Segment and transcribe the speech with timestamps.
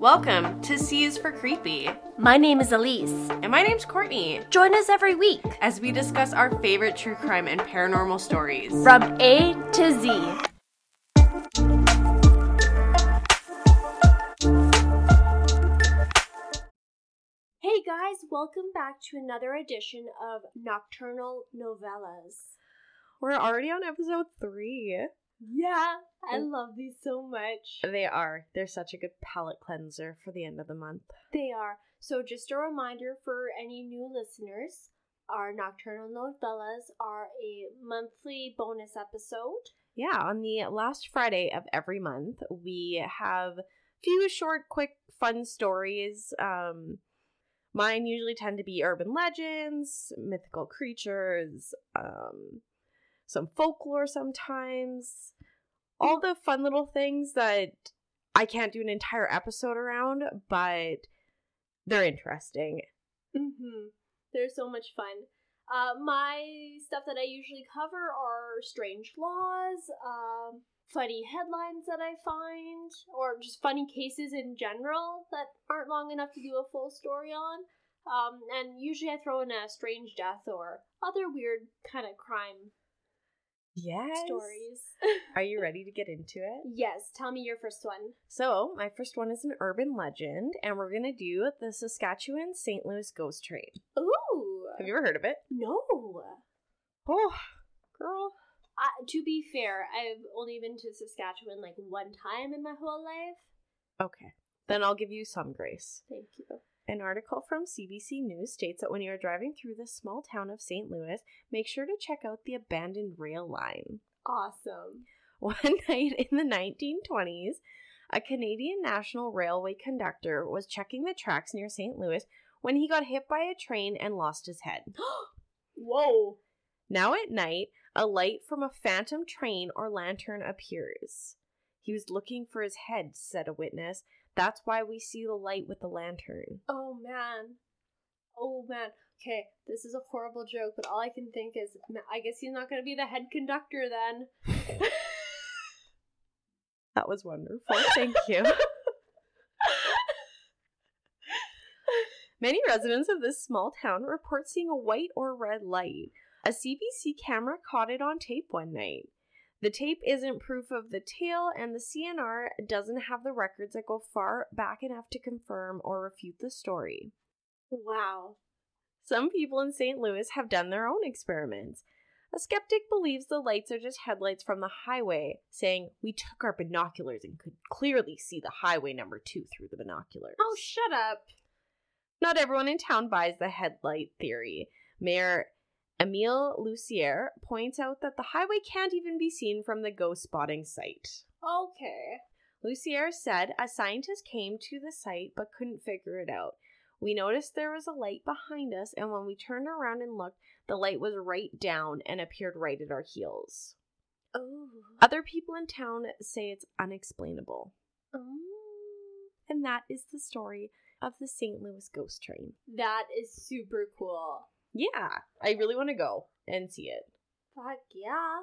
[0.00, 1.90] Welcome to C is for Creepy.
[2.16, 3.12] My name is Elise.
[3.42, 4.40] And my name's Courtney.
[4.48, 9.02] Join us every week as we discuss our favorite true crime and paranormal stories from
[9.20, 10.08] A to Z.
[17.58, 22.56] Hey guys, welcome back to another edition of Nocturnal Novellas.
[23.20, 25.08] We're already on episode three.
[25.40, 25.94] Yeah,
[26.30, 27.80] I love these so much.
[27.82, 28.46] They are.
[28.54, 31.02] They're such a good palate cleanser for the end of the month.
[31.32, 31.78] They are.
[31.98, 34.90] So, just a reminder for any new listeners
[35.32, 39.70] our nocturnal novellas are a monthly bonus episode.
[39.94, 43.64] Yeah, on the last Friday of every month, we have a
[44.02, 46.32] few short, quick, fun stories.
[46.40, 46.98] Um,
[47.74, 52.62] mine usually tend to be urban legends, mythical creatures, um,
[53.30, 55.32] some folklore sometimes,
[56.00, 57.70] all the fun little things that
[58.34, 61.06] I can't do an entire episode around, but
[61.86, 62.80] they're interesting.
[63.36, 63.94] Mm-hmm.
[64.34, 65.30] They're so much fun.
[65.72, 66.42] Uh, my
[66.84, 73.38] stuff that I usually cover are strange laws, um, funny headlines that I find, or
[73.40, 77.60] just funny cases in general that aren't long enough to do a full story on.
[78.10, 82.74] Um, and usually I throw in a strange death or other weird kind of crime
[83.74, 84.18] yes.
[84.26, 84.80] stories.
[85.36, 86.70] Are you ready to get into it?
[86.74, 87.10] Yes.
[87.14, 88.14] Tell me your first one.
[88.28, 92.54] So, my first one is an urban legend, and we're going to do the Saskatchewan
[92.54, 92.84] St.
[92.84, 93.70] Louis Ghost Train.
[93.98, 94.66] Ooh.
[94.78, 95.36] Have you ever heard of it?
[95.50, 95.80] No.
[97.08, 97.34] Oh,
[97.98, 98.32] girl.
[98.78, 103.04] Uh, to be fair, I've only been to Saskatchewan like one time in my whole
[103.04, 103.36] life.
[104.00, 104.32] Okay.
[104.68, 106.02] Then I'll give you some grace.
[106.08, 106.60] Thank you.
[106.90, 110.50] An article from CBC News states that when you are driving through the small town
[110.50, 110.90] of St.
[110.90, 111.20] Louis,
[111.52, 114.00] make sure to check out the abandoned rail line.
[114.26, 115.04] Awesome.
[115.38, 115.54] One
[115.88, 117.58] night in the 1920s,
[118.12, 121.96] a Canadian National Railway conductor was checking the tracks near St.
[121.96, 122.24] Louis
[122.60, 124.82] when he got hit by a train and lost his head.
[125.76, 126.38] Whoa.
[126.88, 131.36] Now at night, a light from a phantom train or lantern appears.
[131.80, 134.02] He was looking for his head, said a witness.
[134.40, 136.60] That's why we see the light with the lantern.
[136.66, 137.56] Oh man.
[138.38, 138.88] Oh man.
[139.20, 141.76] Okay, this is a horrible joke, but all I can think is
[142.10, 144.28] I guess he's not going to be the head conductor then.
[146.94, 147.60] that was wonderful.
[147.94, 148.42] Thank you.
[152.40, 156.12] Many residents of this small town report seeing a white or red light.
[156.46, 159.10] A CBC camera caught it on tape one night.
[159.62, 163.86] The tape isn't proof of the tale, and the CNR doesn't have the records that
[163.86, 167.12] go far back enough to confirm or refute the story.
[167.70, 168.36] Wow.
[169.04, 169.98] Some people in St.
[169.98, 171.84] Louis have done their own experiments.
[172.34, 176.54] A skeptic believes the lights are just headlights from the highway, saying, We took our
[176.56, 180.36] binoculars and could clearly see the highway number two through the binoculars.
[180.40, 181.24] Oh, shut up.
[182.22, 184.68] Not everyone in town buys the headlight theory.
[185.00, 185.46] Mayor
[186.00, 190.64] Emile Lussier points out that the highway can't even be seen from the ghost spotting
[190.64, 191.24] site.
[191.44, 192.16] Okay.
[192.64, 196.54] Lussier said a scientist came to the site but couldn't figure it out.
[197.00, 200.38] We noticed there was a light behind us, and when we turned around and looked,
[200.68, 203.74] the light was right down and appeared right at our heels.
[204.34, 204.68] Oh.
[205.00, 207.72] Other people in town say it's unexplainable.
[208.14, 208.36] Oh.
[209.48, 210.70] And that is the story
[211.02, 211.60] of the St.
[211.62, 212.52] Louis ghost train.
[212.76, 214.49] That is super cool.
[214.72, 217.02] Yeah, I really want to go and see it.
[217.54, 218.42] Fuck yeah.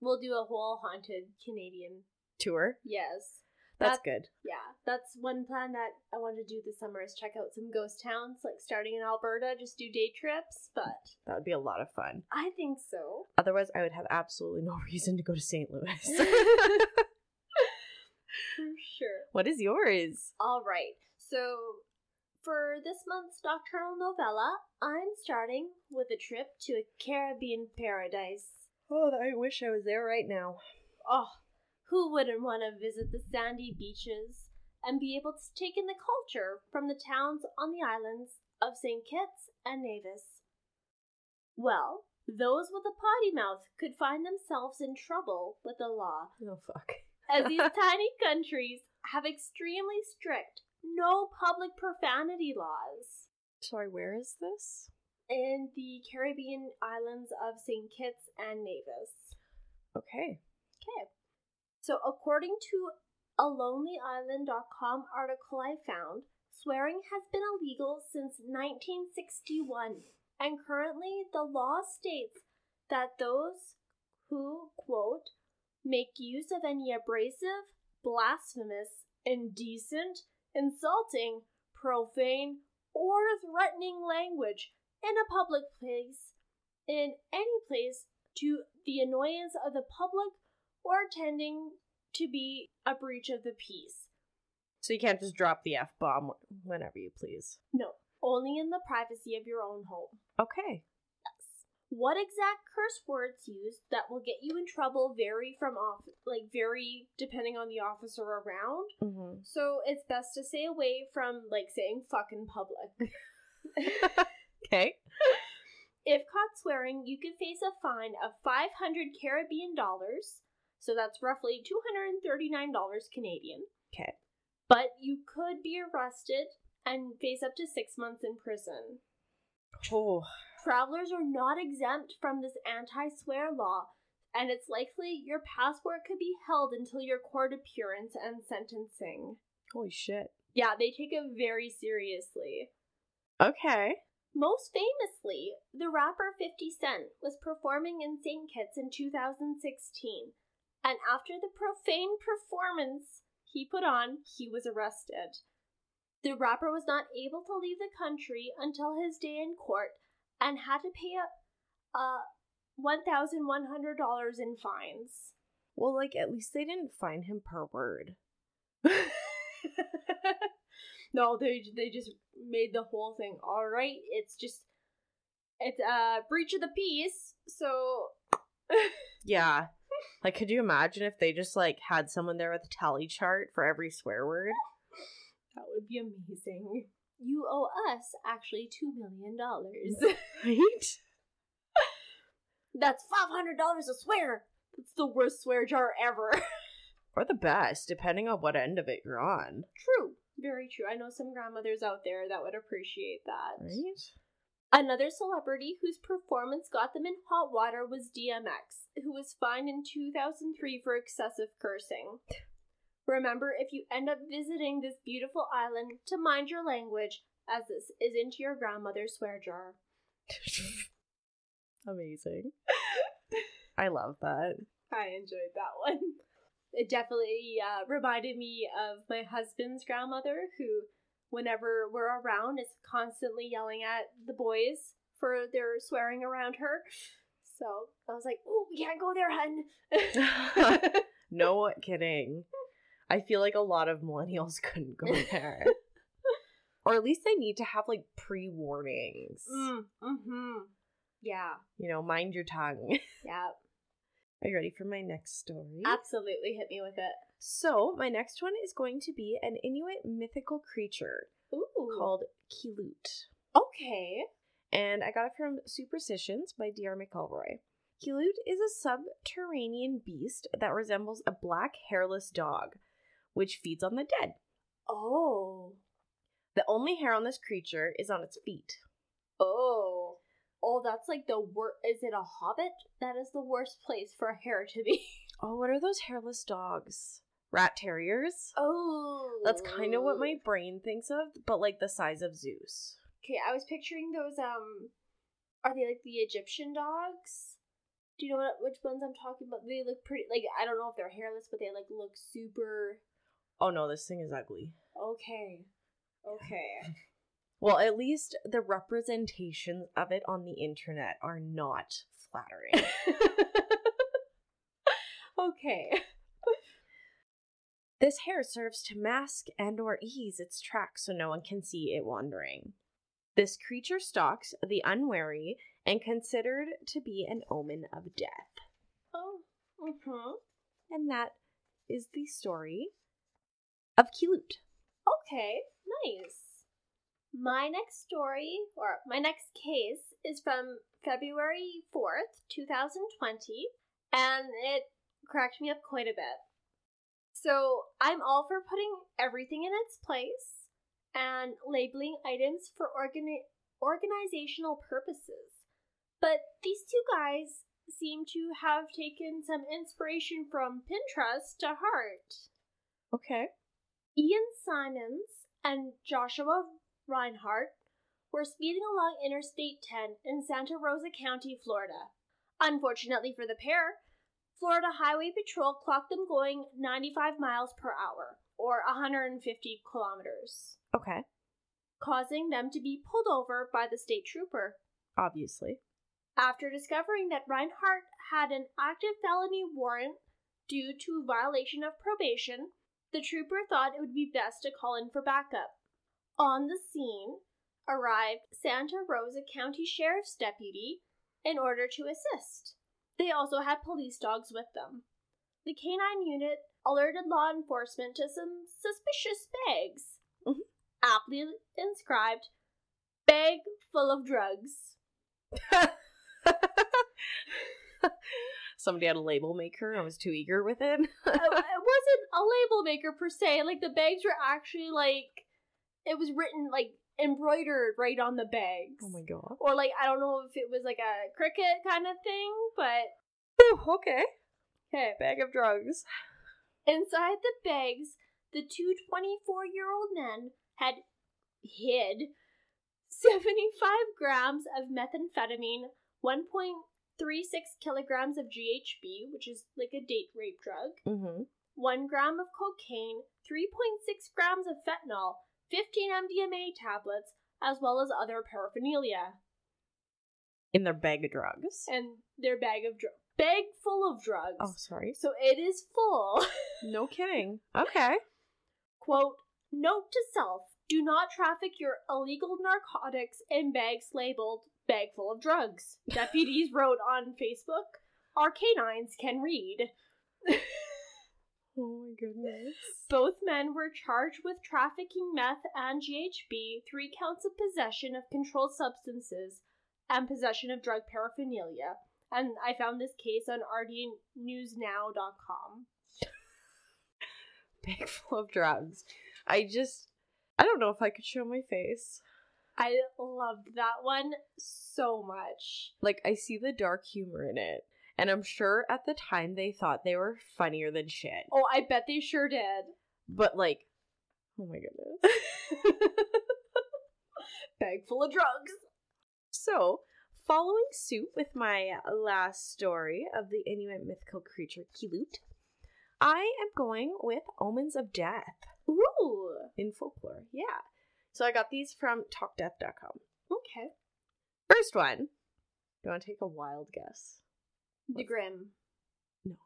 [0.00, 2.02] We'll do a whole haunted Canadian
[2.38, 2.78] tour.
[2.84, 3.40] Yes.
[3.78, 4.28] That's that, good.
[4.44, 7.72] Yeah, that's one plan that I want to do this summer is check out some
[7.72, 10.84] ghost towns, like starting in Alberta, just do day trips, but
[11.26, 12.22] that would be a lot of fun.
[12.32, 13.26] I think so.
[13.36, 15.68] Otherwise, I would have absolutely no reason to go to St.
[15.70, 15.82] Louis.
[18.56, 19.26] For sure.
[19.32, 20.32] What is yours?
[20.38, 20.94] All right.
[21.18, 21.56] So,
[22.44, 28.68] for this month's nocturnal novella, I'm starting with a trip to a Caribbean paradise.
[28.90, 30.58] Oh, I wish I was there right now.
[31.10, 31.28] Oh,
[31.88, 34.52] who wouldn't want to visit the sandy beaches
[34.84, 38.76] and be able to take in the culture from the towns on the islands of
[38.76, 39.02] St.
[39.08, 40.44] Kitts and Nevis?
[41.56, 46.28] Well, those with a potty mouth could find themselves in trouble with the law.
[46.44, 46.92] Oh, fuck.
[47.32, 50.63] as these tiny countries have extremely strict
[50.94, 53.28] no public profanity laws.
[53.60, 54.90] Sorry, where is this?
[55.28, 57.88] In the Caribbean islands of St.
[57.96, 59.36] Kitts and Nevis.
[59.96, 60.40] Okay.
[60.84, 61.08] Okay.
[61.80, 62.90] So, according to
[63.38, 66.22] a LonelyIsland.com article I found,
[66.52, 70.04] swearing has been illegal since 1961,
[70.38, 72.44] and currently the law states
[72.90, 73.76] that those
[74.30, 75.30] who, quote,
[75.84, 77.68] make use of any abrasive,
[78.02, 80.20] blasphemous, indecent,
[80.54, 81.42] insulting,
[81.74, 82.58] profane,
[82.94, 84.72] or threatening language
[85.02, 86.32] in a public place,
[86.88, 88.04] in any place,
[88.38, 90.34] to the annoyance of the public
[90.84, 91.70] or tending
[92.14, 94.06] to be a breach of the peace.
[94.80, 96.30] So you can't just drop the F bomb
[96.62, 97.58] whenever you please.
[97.72, 97.92] No,
[98.22, 100.18] only in the privacy of your own home.
[100.40, 100.82] Okay.
[101.94, 106.50] What exact curse words used that will get you in trouble vary from off like
[106.52, 108.90] vary depending on the officer around.
[108.98, 109.46] Mm-hmm.
[109.46, 112.90] So it's best to stay away from like saying fuck in public.
[114.66, 114.94] Okay.
[116.04, 118.72] If caught swearing, you could face a fine of 500
[119.20, 120.42] Caribbean dollars,
[120.78, 122.72] so that's roughly $239
[123.12, 123.64] Canadian.
[123.94, 124.12] Okay.
[124.68, 126.48] But you could be arrested
[126.84, 129.00] and face up to six months in prison.
[129.92, 130.24] Oh,
[130.64, 133.84] Travelers are not exempt from this anti swear law,
[134.32, 139.36] and it's likely your passport could be held until your court appearance and sentencing.
[139.74, 140.32] holy shit.
[140.54, 142.70] Yeah, they take it very seriously.
[143.38, 143.96] Okay.
[144.34, 148.48] Most famously, the rapper 50 Cent was performing in St.
[148.48, 150.32] Kitts in 2016,
[150.82, 155.44] and after the profane performance he put on, he was arrested.
[156.22, 160.00] The rapper was not able to leave the country until his day in court
[160.40, 162.22] and had to pay a, a
[162.80, 165.32] $1,100 in fines.
[165.76, 168.14] Well, like at least they didn't fine him per word.
[171.14, 172.10] no, they they just
[172.48, 173.96] made the whole thing all right.
[174.10, 174.60] It's just
[175.58, 177.34] it's a breach of the peace.
[177.48, 178.08] So
[179.24, 179.66] Yeah.
[180.22, 183.48] Like, could you imagine if they just like had someone there with a tally chart
[183.54, 184.52] for every swear word?
[185.54, 186.86] that would be amazing.
[187.18, 189.96] You owe us actually two million dollars.
[190.44, 190.86] Right?
[192.74, 194.44] That's five hundred dollars a swear.
[194.76, 196.32] It's the worst swear jar ever.
[197.16, 199.62] Or the best, depending on what end of it you're on.
[199.78, 200.84] true, very true.
[200.90, 203.62] I know some grandmothers out there that would appreciate that.
[203.62, 204.02] Right?
[204.72, 209.84] Another celebrity whose performance got them in hot water was DMX, who was fined in
[209.86, 212.18] 2003 for excessive cursing.
[213.06, 217.90] Remember, if you end up visiting this beautiful island, to mind your language, as this
[218.00, 219.74] isn't your grandmother's swear jar.
[221.86, 222.52] Amazing.
[223.76, 224.54] I love that.
[224.92, 225.98] I enjoyed that one.
[226.72, 230.64] It definitely uh, reminded me of my husband's grandmother, who,
[231.30, 236.82] whenever we're around, is constantly yelling at the boys for their swearing around her.
[237.58, 237.66] So
[238.08, 239.64] I was like, "Oh, we can't go there, hun."
[241.30, 242.44] no kidding.
[243.10, 245.64] I feel like a lot of millennials couldn't go there.
[246.86, 249.42] or at least they need to have like pre warnings.
[249.52, 250.52] mm, mm-hmm.
[251.22, 252.98] Yeah, You know, mind your tongue.
[253.24, 253.48] yeah,
[254.42, 255.82] Are you ready for my next story?
[255.86, 256.54] absolutely.
[256.58, 257.14] Hit me with it.
[257.38, 261.66] So, my next one is going to be an Inuit mythical creature Ooh,
[261.98, 263.24] called Kilut.
[263.56, 264.24] okay.
[264.72, 266.96] And I got it from Superstitions by D.R.
[266.96, 267.60] McElroy.
[268.04, 272.70] Kilut is a subterranean beast that resembles a black hairless dog,
[273.34, 274.34] which feeds on the dead.
[274.88, 275.74] Oh,
[276.56, 278.78] The only hair on this creature is on its feet.
[279.40, 280.18] oh,
[280.62, 280.80] oh.
[280.84, 281.76] That's like the worst.
[281.84, 282.72] Is it a hobbit?
[283.00, 285.04] That is the worst place for a hair to be.
[285.42, 287.20] Oh, what are those hairless dogs?
[287.50, 288.52] Rat terriers?
[288.56, 292.96] Oh, That's kind of what my brain thinks of, but like the size of Zeus.
[293.20, 294.38] Okay, I was picturing those.
[294.38, 294.88] Um,
[295.64, 297.58] are they like the Egyptian dogs?
[298.18, 299.66] Do you know what which ones I'm talking about?
[299.66, 300.24] They look pretty.
[300.30, 303.02] Like I don't know if they're hairless, but they like look super.
[303.60, 304.72] Oh no, this thing is ugly.
[305.00, 305.60] Okay,
[306.26, 306.94] okay.
[307.60, 311.94] Well, at least the representations of it on the internet are not
[312.30, 312.86] flattering.
[315.38, 315.90] okay.
[318.02, 321.94] this hair serves to mask and or ease its tracks so no one can see
[321.96, 322.74] it wandering.
[323.34, 325.56] This creature stalks the unwary
[325.86, 328.28] and considered to be an omen of death.
[329.14, 329.38] Oh.
[329.80, 330.32] Mm-hmm.
[330.90, 331.30] And that
[331.88, 332.88] is the story
[333.96, 334.58] of Kilut.
[335.06, 335.62] Okay.
[336.04, 336.66] Nice.
[337.34, 343.68] My next story, or my next case, is from February 4th, 2020,
[344.12, 344.84] and it
[345.26, 346.38] cracked me up quite a bit.
[347.32, 350.70] So, I'm all for putting everything in its place
[351.14, 353.50] and labeling items for organi-
[353.82, 355.66] organizational purposes.
[356.20, 362.30] But these two guys seem to have taken some inspiration from Pinterest to heart.
[363.12, 363.48] Okay.
[364.16, 366.64] Ian Simons and Joshua
[367.08, 367.70] Reinhardt
[368.32, 372.10] were speeding along Interstate 10 in Santa Rosa County, Florida.
[372.60, 373.98] Unfortunately for the pair,
[374.58, 381.24] Florida Highway Patrol clocked them going 95 miles per hour, or 150 kilometers, Okay.
[382.00, 384.76] causing them to be pulled over by the state trooper.
[385.18, 385.80] Obviously.
[386.36, 390.18] After discovering that Reinhardt had an active felony warrant
[390.68, 392.72] due to violation of probation,
[393.14, 395.78] the trooper thought it would be best to call in for backup.
[396.36, 397.38] On the scene
[397.88, 401.00] arrived Santa Rosa County Sheriff's deputy
[401.44, 402.74] in order to assist.
[403.16, 405.04] They also had police dogs with them.
[405.64, 410.66] The canine unit alerted law enforcement to some suspicious bags, Mhm.
[411.00, 411.46] aptly
[411.78, 412.48] inscribed
[413.26, 413.60] "bag
[413.92, 414.96] full of drugs."
[418.76, 419.94] Somebody had a label maker.
[419.96, 421.00] I was too eager with it.
[421.26, 421.40] Uh, it
[421.92, 423.62] wasn't a label maker per se.
[423.62, 425.46] Like the bags were actually like
[426.06, 426.90] it was written like
[427.22, 429.02] embroidered right on the bags.
[429.02, 429.56] oh my god.
[429.60, 433.14] Or like I don't know if it was like a Cricut kind of thing, but
[433.58, 434.24] Whew, okay.
[434.92, 435.12] okay.
[435.18, 436.04] Bag of drugs.
[436.86, 438.16] Inside the bags,
[438.52, 440.94] the two 24 year old men had
[441.62, 442.34] hid
[443.08, 445.88] 75 grams of methamphetamine,
[447.20, 451.42] 1.36 kilograms of GHB, which is like a date rape drug, Mm-hmm.
[451.76, 455.34] 1 gram of cocaine, 3.6 grams of fentanyl,
[455.70, 459.34] 15 MDMA tablets, as well as other paraphernalia.
[460.72, 461.84] In their bag of drugs.
[461.88, 463.16] And their bag of drugs.
[463.36, 464.56] Bag full of drugs.
[464.60, 465.14] Oh, sorry.
[465.18, 466.44] So it is full.
[466.84, 467.60] No kidding.
[467.74, 468.16] Okay.
[469.00, 469.36] Quote,
[469.72, 475.40] note to self, do not traffic your illegal narcotics in bags labeled bag full of
[475.40, 475.98] drugs.
[476.08, 477.98] Deputies wrote on Facebook,
[478.36, 479.90] our canines can read.
[481.76, 482.76] Oh my goodness.
[483.10, 488.76] Both men were charged with trafficking meth and GHB, three counts of possession of controlled
[488.76, 489.60] substances,
[490.08, 491.96] and possession of drug paraphernalia.
[492.30, 495.86] And I found this case on rdnewsnow.com.
[497.84, 499.04] Bag full of drugs.
[499.46, 500.08] I just,
[500.58, 502.22] I don't know if I could show my face.
[502.78, 505.92] I loved that one so much.
[506.02, 507.82] Like, I see the dark humor in it.
[508.16, 511.46] And I'm sure at the time they thought they were funnier than shit.
[511.52, 512.84] Oh, I bet they sure did.
[513.28, 513.80] But, like,
[514.60, 515.38] oh my goodness.
[517.80, 518.72] Bag full of drugs.
[519.50, 520.00] So,
[520.46, 525.38] following suit with my last story of the Inuit mythical creature Kilut,
[526.20, 528.42] I am going with Omens of Death
[528.88, 529.56] Ooh.
[529.76, 530.44] in folklore.
[530.52, 530.82] Yeah.
[531.34, 533.18] So I got these from talkdeath.com.
[533.50, 533.88] Okay.
[534.70, 535.18] First one.
[535.18, 537.40] Do you want to take a wild guess?
[538.08, 538.70] The Grim.
[539.44, 539.56] No.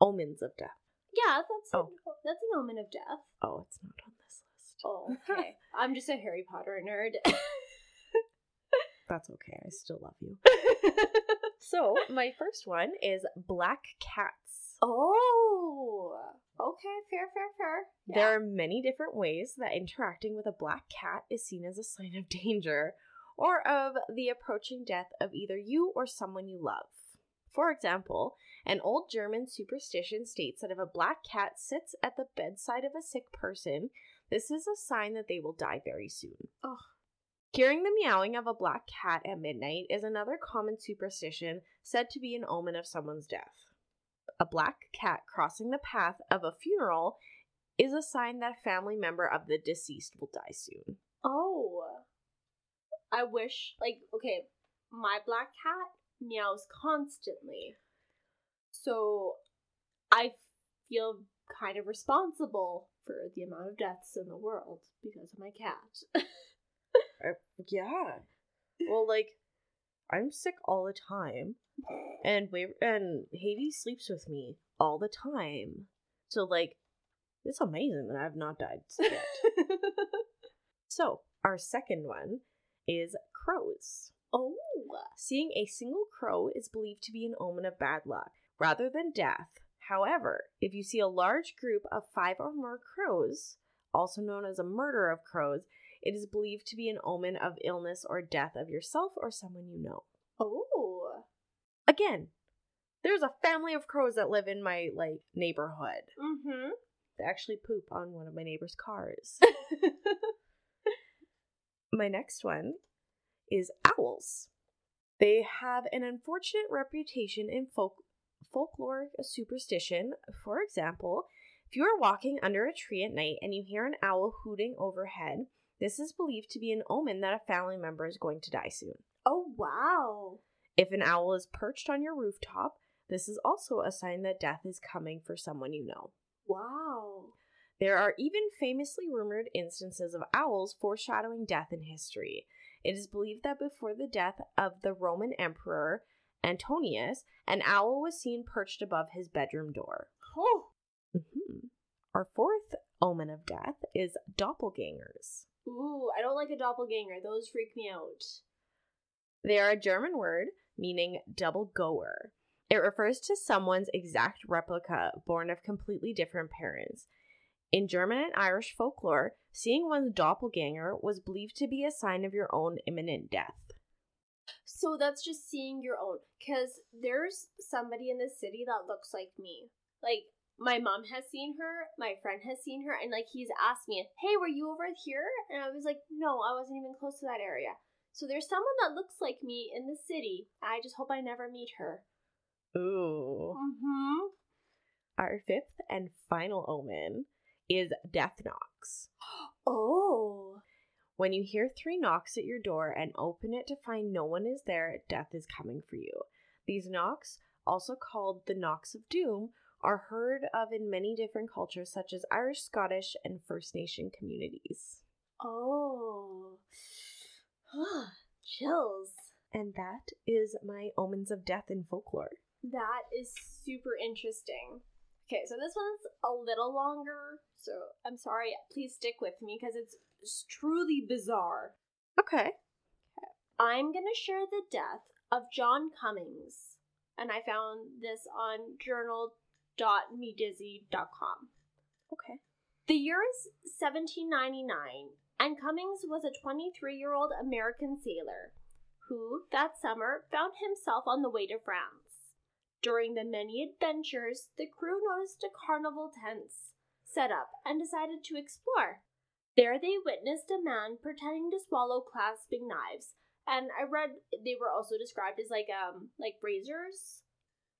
[0.00, 0.68] Omens of Death.
[1.14, 1.80] Yeah, that's Oh.
[1.80, 1.86] an,
[2.24, 3.24] that's an omen of death.
[3.42, 4.76] Oh, it's not on this list.
[4.84, 5.54] Oh, okay.
[5.78, 7.12] I'm just a Harry Potter nerd.
[9.08, 9.58] That's okay.
[9.64, 10.36] I still love you.
[11.58, 14.76] So, my first one is Black Cats.
[14.82, 15.55] oh.
[16.58, 17.86] Okay, fair, fair, fair.
[18.06, 21.84] There are many different ways that interacting with a black cat is seen as a
[21.84, 22.94] sign of danger
[23.36, 26.86] or of the approaching death of either you or someone you love.
[27.52, 32.26] For example, an old German superstition states that if a black cat sits at the
[32.36, 33.90] bedside of a sick person,
[34.30, 36.48] this is a sign that they will die very soon.
[36.64, 36.78] Ugh.
[37.52, 42.20] Hearing the meowing of a black cat at midnight is another common superstition said to
[42.20, 43.65] be an omen of someone's death.
[44.38, 47.18] A black cat crossing the path of a funeral
[47.78, 50.96] is a sign that a family member of the deceased will die soon.
[51.24, 51.82] Oh.
[53.12, 54.42] I wish, like, okay,
[54.92, 55.88] my black cat
[56.20, 57.76] meows constantly.
[58.72, 59.34] So
[60.10, 60.32] I
[60.88, 61.20] feel
[61.60, 66.24] kind of responsible for the amount of deaths in the world because of my cat.
[67.24, 67.32] Uh,
[67.68, 68.18] yeah.
[68.88, 69.28] Well, like,
[70.12, 71.56] I'm sick all the time,
[72.24, 75.86] and we and Hades sleeps with me all the time.
[76.28, 76.76] So, like,
[77.44, 79.24] it's amazing that I've not died yet.
[80.88, 82.40] so, our second one
[82.88, 84.12] is crows.
[84.32, 84.54] oh.
[85.16, 89.12] Seeing a single crow is believed to be an omen of bad luck rather than
[89.12, 89.48] death.
[89.88, 93.56] However, if you see a large group of five or more crows,
[93.94, 95.62] also known as a murder of crows,
[96.06, 99.68] it is believed to be an omen of illness or death of yourself or someone
[99.68, 100.04] you know.
[100.38, 101.22] Oh.
[101.88, 102.28] Again,
[103.02, 106.10] there's a family of crows that live in my like neighborhood.
[106.20, 106.70] Mm-hmm.
[107.18, 109.38] They actually poop on one of my neighbor's cars.
[111.92, 112.74] my next one
[113.50, 114.48] is owls.
[115.18, 117.94] They have an unfortunate reputation in folk
[118.54, 120.12] folkloric superstition.
[120.44, 121.24] For example,
[121.68, 124.74] if you are walking under a tree at night and you hear an owl hooting
[124.78, 125.46] overhead,
[125.80, 128.70] this is believed to be an omen that a family member is going to die
[128.70, 128.94] soon.
[129.24, 130.38] oh, wow.
[130.76, 132.74] If an owl is perched on your rooftop,
[133.08, 136.10] this is also a sign that death is coming for someone you know.
[136.46, 137.32] Wow.
[137.80, 142.46] There are even famously rumored instances of owls foreshadowing death in history.
[142.84, 146.02] It is believed that before the death of the Roman Emperor
[146.44, 150.08] Antonius, an owl was seen perched above his bedroom door.
[150.36, 150.66] Oh.
[151.12, 151.66] hmm
[152.14, 155.46] Our fourth omen of death is doppelgangers.
[155.68, 157.16] Ooh, I don't like a doppelganger.
[157.22, 158.22] Those freak me out.
[159.44, 162.32] They are a German word meaning double goer.
[162.68, 167.06] It refers to someone's exact replica born of completely different parents.
[167.72, 172.34] In German and Irish folklore, seeing one's doppelganger was believed to be a sign of
[172.34, 173.54] your own imminent death.
[174.64, 176.18] So that's just seeing your own.
[176.38, 179.70] Because there's somebody in the city that looks like me.
[180.02, 180.24] Like,
[180.58, 184.06] my mom has seen her, my friend has seen her, and like he's asked me,
[184.20, 185.26] Hey, were you over here?
[185.50, 187.76] And I was like, No, I wasn't even close to that area.
[188.12, 190.48] So there's someone that looks like me in the city.
[190.62, 192.00] I just hope I never meet her.
[192.76, 193.54] Ooh.
[193.56, 194.26] Mm-hmm.
[195.18, 197.26] Our fifth and final omen
[197.68, 199.08] is death knocks.
[199.68, 200.60] Oh.
[201.16, 204.46] When you hear three knocks at your door and open it to find no one
[204.46, 206.12] is there, death is coming for you.
[206.68, 209.50] These knocks, also called the knocks of doom,
[209.82, 215.02] are heard of in many different cultures such as Irish, Scottish, and First Nation communities.
[215.42, 216.58] Oh.
[218.44, 219.10] Chills.
[219.52, 222.30] And that is my omens of death in folklore.
[222.62, 223.32] That is
[223.64, 224.80] super interesting.
[225.28, 227.72] Okay, so this one's a little longer, so
[228.06, 228.56] I'm sorry.
[228.72, 231.72] Please stick with me because it's truly bizarre.
[232.18, 232.52] Okay.
[233.58, 235.02] I'm gonna share the death
[235.32, 236.76] of John Cummings,
[237.18, 238.76] and I found this on
[239.76, 241.48] journal.medizzy.com.
[242.12, 242.40] Okay.
[242.88, 248.52] The year is 1799, and Cummings was a 23 year old American sailor
[249.08, 252.34] who, that summer, found himself on the way to France.
[252.82, 256.50] During the many adventures, the crew noticed a carnival tent
[257.04, 259.02] set up and decided to explore.
[259.56, 263.14] There they witnessed a man pretending to swallow clasping knives,
[263.48, 267.22] and I read they were also described as like um like razors,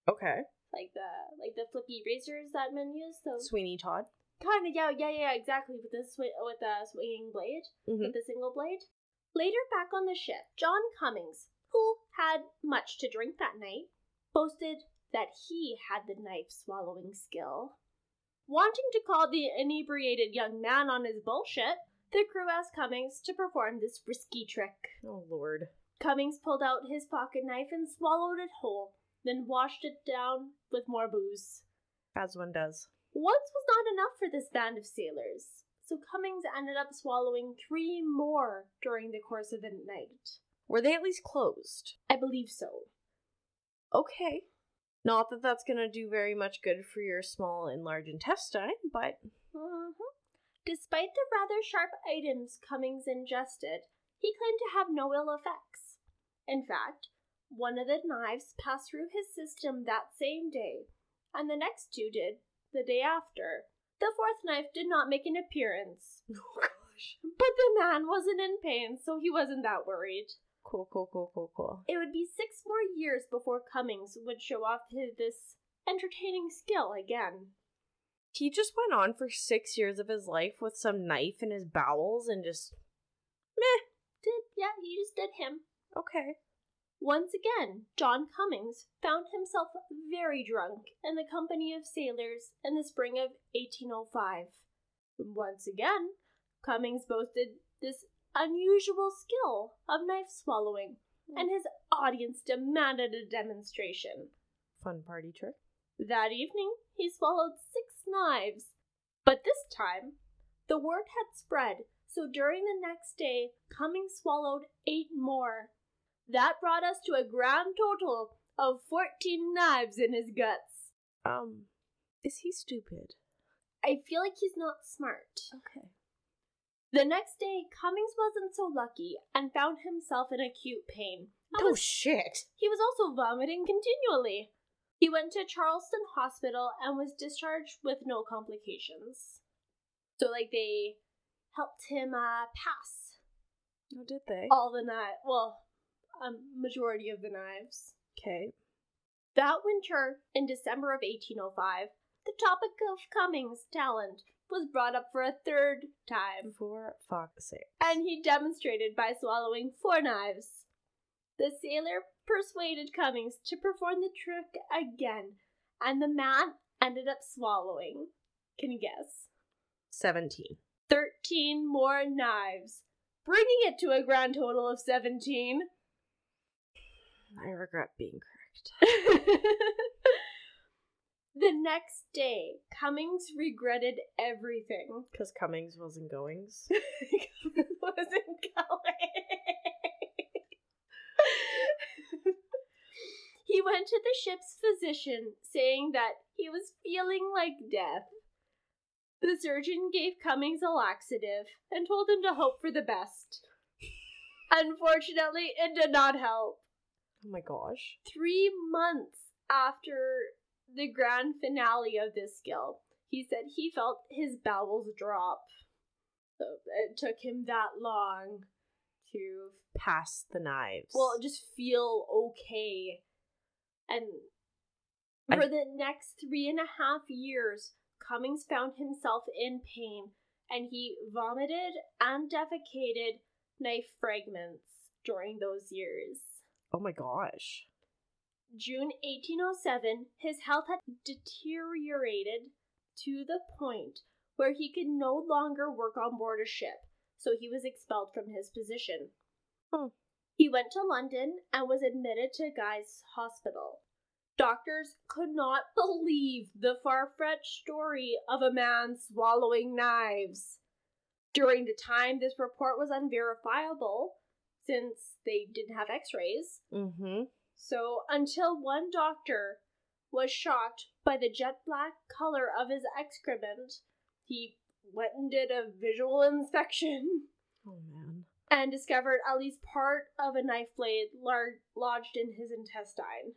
[0.09, 0.43] Okay.
[0.77, 1.09] Like the
[1.41, 3.17] like the flippy razors that men use.
[3.25, 4.05] So Sweeney Todd.
[4.45, 5.77] Kind of, yeah, yeah, yeah, exactly.
[5.81, 8.01] With the swi- with the swinging blade, Mhm.
[8.05, 8.85] with the single blade.
[9.35, 13.89] Later, back on the ship, John Cummings, who had much to drink that night,
[14.35, 17.77] boasted that he had the knife swallowing skill.
[18.47, 21.79] Wanting to call the inebriated young man on his bullshit,
[22.13, 24.77] the crew asked Cummings to perform this risky trick.
[25.05, 25.69] Oh, Lord.
[25.99, 28.93] Cummings pulled out his pocket knife and swallowed it whole,
[29.27, 31.63] then washed it down with more booze.
[32.15, 32.89] As one does.
[33.13, 38.03] Once was not enough for this band of sailors, so Cummings ended up swallowing three
[38.03, 40.41] more during the course of the night.
[40.69, 41.95] Were they at least closed?
[42.11, 42.89] I believe so.
[43.95, 44.43] Okay.
[45.05, 48.75] Not that that's going to do very much good for your small and large intestine,
[48.93, 49.21] but
[49.55, 49.93] Mhm.
[50.65, 53.83] Despite the rather sharp items Cummings ingested,
[54.19, 55.99] he claimed to have no ill effects.
[56.49, 57.09] In fact,
[57.49, 60.87] one of the knives passed through his system that same day,
[61.35, 62.39] and the next two did
[62.73, 63.65] the day after.
[64.01, 66.23] The fourth knife did not make an appearance.
[66.31, 67.17] oh gosh.
[67.23, 70.29] But the man wasn't in pain, so he wasn't that worried.
[70.65, 71.85] Cool, cool, cool, cool, cool.
[71.89, 75.57] It would be six more years before Cummings would show off his, this
[75.89, 77.55] entertaining skill again.
[78.33, 81.65] He just went on for six years of his life with some knife in his
[81.65, 82.75] bowels and just
[83.57, 83.87] Meh.
[84.23, 85.61] Did yeah, he just did him.
[85.97, 86.37] okay.
[87.01, 89.69] Once again, John Cummings found himself
[90.11, 94.47] very drunk in the company of sailors in the spring of 1805.
[95.19, 96.11] Once again,
[96.65, 98.05] Cummings boasted this
[98.35, 100.97] unusual skill of knife swallowing,
[101.31, 101.39] hmm.
[101.39, 104.29] and his audience demanded a demonstration.
[104.83, 105.55] Fun party trick.
[105.99, 108.73] That evening, he swallowed six knives.
[109.25, 110.15] But this time,
[110.69, 115.71] the word had spread, so during the next day, Cummings swallowed eight more.
[116.29, 120.91] That brought us to a grand total of 14 knives in his guts.
[121.25, 121.67] Um,
[122.25, 123.15] is he stupid?
[123.85, 125.31] I feel like he's not smart.
[125.55, 125.89] Okay.
[126.93, 131.29] The next day, Cummings wasn't so lucky and found himself in acute pain.
[131.61, 132.49] Oh shit.
[132.57, 134.51] He was also vomiting continually.
[134.99, 139.41] He went to Charleston Hospital and was discharged with no complications.
[140.19, 140.97] So, like, they
[141.55, 143.21] helped him uh, pass
[143.95, 144.49] Oh, did they?
[144.51, 145.21] all the night.
[145.25, 145.59] Well,
[146.23, 147.95] a majority of the knives.
[148.19, 148.53] Okay.
[149.35, 151.89] That winter, in December of 1805,
[152.25, 157.67] the topic of Cummings' talent was brought up for a third time, For fuck's sake.
[157.83, 160.49] and he demonstrated by swallowing four knives.
[161.39, 165.33] The sailor persuaded Cummings to perform the trick again,
[165.85, 168.07] and the man ended up swallowing.
[168.59, 169.27] Can you guess?
[169.91, 170.57] 17.
[170.89, 172.83] 13 more knives,
[173.25, 175.61] bringing it to a grand total of 17.
[177.45, 178.73] I regret being correct.
[181.35, 185.05] the next day, Cummings regretted everything.
[185.13, 186.67] Because Cummings wasn't goings.
[187.83, 189.15] wasn't going.
[193.47, 198.09] he went to the ship's physician, saying that he was feeling like death.
[199.23, 203.47] The surgeon gave Cummings a laxative and told him to hope for the best.
[204.51, 206.61] Unfortunately, it did not help.
[207.25, 207.99] Oh my gosh.
[208.13, 209.19] Three months
[209.51, 209.99] after
[210.75, 215.41] the grand finale of this skill, he said he felt his bowels drop.
[216.39, 216.45] So
[216.91, 218.41] it took him that long
[219.13, 220.91] to Pass the knives.
[220.95, 223.01] well just feel okay.
[223.89, 224.07] And
[225.31, 227.75] I- for the next three and a half years,
[228.07, 230.13] Cummings found himself in pain
[230.51, 233.21] and he vomited and defecated
[233.59, 236.36] knife fragments during those years.
[236.77, 237.65] Oh my gosh.
[238.55, 242.53] June 1807, his health had deteriorated
[243.05, 244.01] to the point
[244.37, 246.85] where he could no longer work on board a ship,
[247.17, 249.09] so he was expelled from his position.
[249.73, 249.89] Hmm.
[250.37, 253.81] He went to London and was admitted to Guy's Hospital.
[254.37, 260.59] Doctors could not believe the far fetched story of a man swallowing knives.
[261.33, 264.17] During the time this report was unverifiable,
[264.67, 267.25] since they didn't have x rays, Mm-hmm.
[267.57, 269.59] so, until one doctor
[270.13, 273.75] was shocked by the jet black color of his excrement,
[274.25, 274.57] he
[274.93, 277.23] went and did a visual inspection
[277.67, 278.25] Oh man.
[278.51, 283.35] and discovered at least part of a knife blade lar- lodged in his intestine.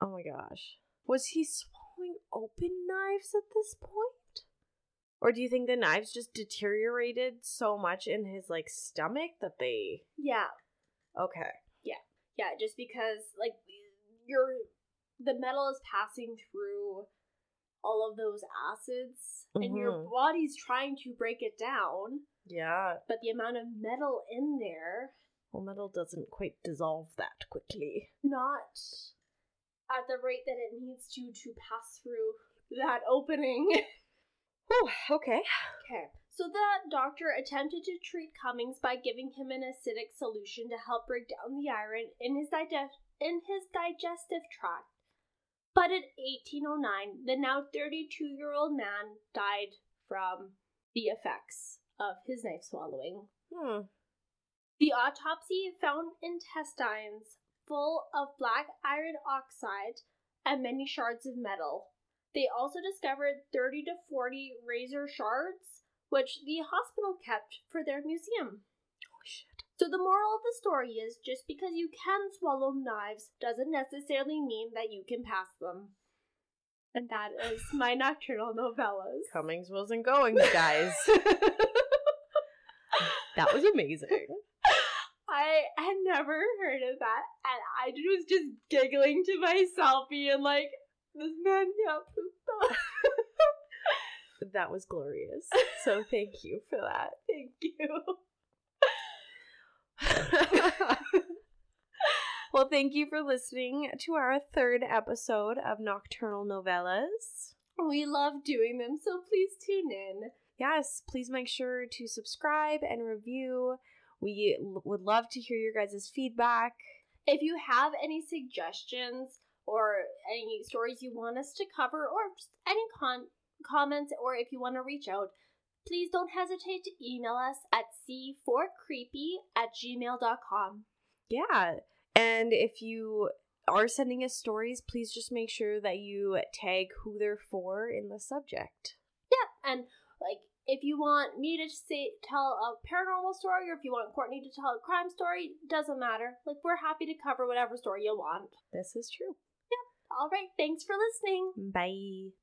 [0.00, 0.78] Oh my gosh.
[1.06, 4.44] Was he swallowing open knives at this point?
[5.20, 9.58] Or do you think the knives just deteriorated so much in his like stomach that
[9.58, 10.46] they Yeah,
[11.18, 11.50] Okay.
[11.82, 12.00] yeah,
[12.36, 13.52] Yeah, just because like
[14.26, 14.48] your
[15.20, 17.06] the metal is passing through
[17.84, 20.10] all of those acids and your Mhm.
[20.10, 22.98] body's trying to break it down, Yeah.
[23.08, 25.14] but the amount of metal in there
[25.52, 28.12] Well metal doesn't quite dissolve that quickly.
[28.22, 28.78] not
[29.90, 32.34] at the rate that it needs to to pass through
[32.70, 33.68] that opening.
[34.70, 35.42] Oh, okay.
[35.84, 36.10] okay.
[36.32, 41.06] So the doctor attempted to treat Cummings by giving him an acidic solution to help
[41.06, 44.88] break down the iron in his digest in his digestive tract.
[45.74, 49.76] But in 1809, the now 32-year-old man died
[50.08, 50.56] from
[50.94, 53.28] the effects of his knife swallowing.
[53.52, 53.92] Hmm.
[54.80, 60.00] The autopsy found intestines full of black iron oxide
[60.44, 61.92] and many shards of metal.
[62.34, 65.81] They also discovered 30 to 40 razor shards,
[66.12, 68.60] which the hospital kept for their museum.
[69.08, 69.64] Oh shit.
[69.80, 74.38] So the moral of the story is just because you can swallow knives doesn't necessarily
[74.44, 75.96] mean that you can pass them.
[76.94, 79.24] And that is my nocturnal novellas.
[79.32, 80.92] Cummings wasn't going, guys.
[83.36, 84.28] that was amazing.
[85.26, 90.68] I had never heard of that, and I was just giggling to myself, being like,
[91.14, 92.68] "This man can't poop though."
[94.52, 95.46] That was glorious.
[95.84, 97.10] So thank you for that.
[97.28, 97.88] Thank you.
[102.52, 107.54] well, thank you for listening to our third episode of Nocturnal Novellas.
[107.88, 110.30] We love doing them, so please tune in.
[110.58, 113.76] Yes, please make sure to subscribe and review.
[114.20, 116.74] We l- would love to hear your guys' feedback.
[117.26, 119.94] If you have any suggestions or
[120.30, 123.26] any stories you want us to cover, or just any con-
[123.68, 125.28] comments, or if you want to reach out,
[125.86, 130.84] please don't hesitate to email us at c4creepy at gmail.com.
[131.28, 131.74] Yeah.
[132.14, 133.30] And if you
[133.68, 138.08] are sending us stories, please just make sure that you tag who they're for in
[138.08, 138.96] the subject.
[139.30, 139.72] Yeah.
[139.72, 139.84] And
[140.20, 144.14] like, if you want me to say tell a paranormal story, or if you want
[144.14, 146.34] Courtney to tell a crime story, doesn't matter.
[146.46, 148.50] Like, we're happy to cover whatever story you want.
[148.72, 149.34] This is true.
[149.70, 150.16] Yeah.
[150.18, 151.72] All right, thanks for listening.
[151.72, 152.34] Bye.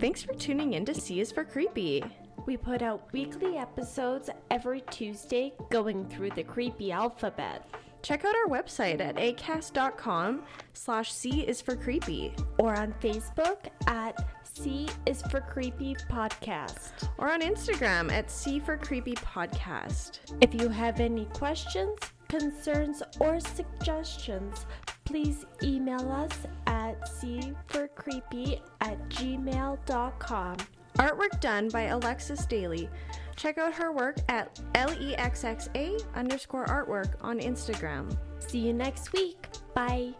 [0.00, 2.02] Thanks for tuning in to C is for Creepy.
[2.46, 7.66] We put out weekly episodes every Tuesday, going through the creepy alphabet.
[8.02, 10.42] Check out our website at acast.com
[10.74, 17.08] slash C is for creepy or on Facebook at C is for Creepy Podcast.
[17.16, 20.18] or on Instagram at C for Creepy Podcast.
[20.42, 21.98] If you have any questions,
[22.38, 24.66] concerns, or suggestions,
[25.04, 30.56] please email us at cforcreepy at gmail.com.
[30.98, 32.88] Artwork done by Alexis Daly.
[33.36, 38.16] Check out her work at LEXXA underscore artwork on Instagram.
[38.38, 39.48] See you next week.
[39.74, 40.14] Bye.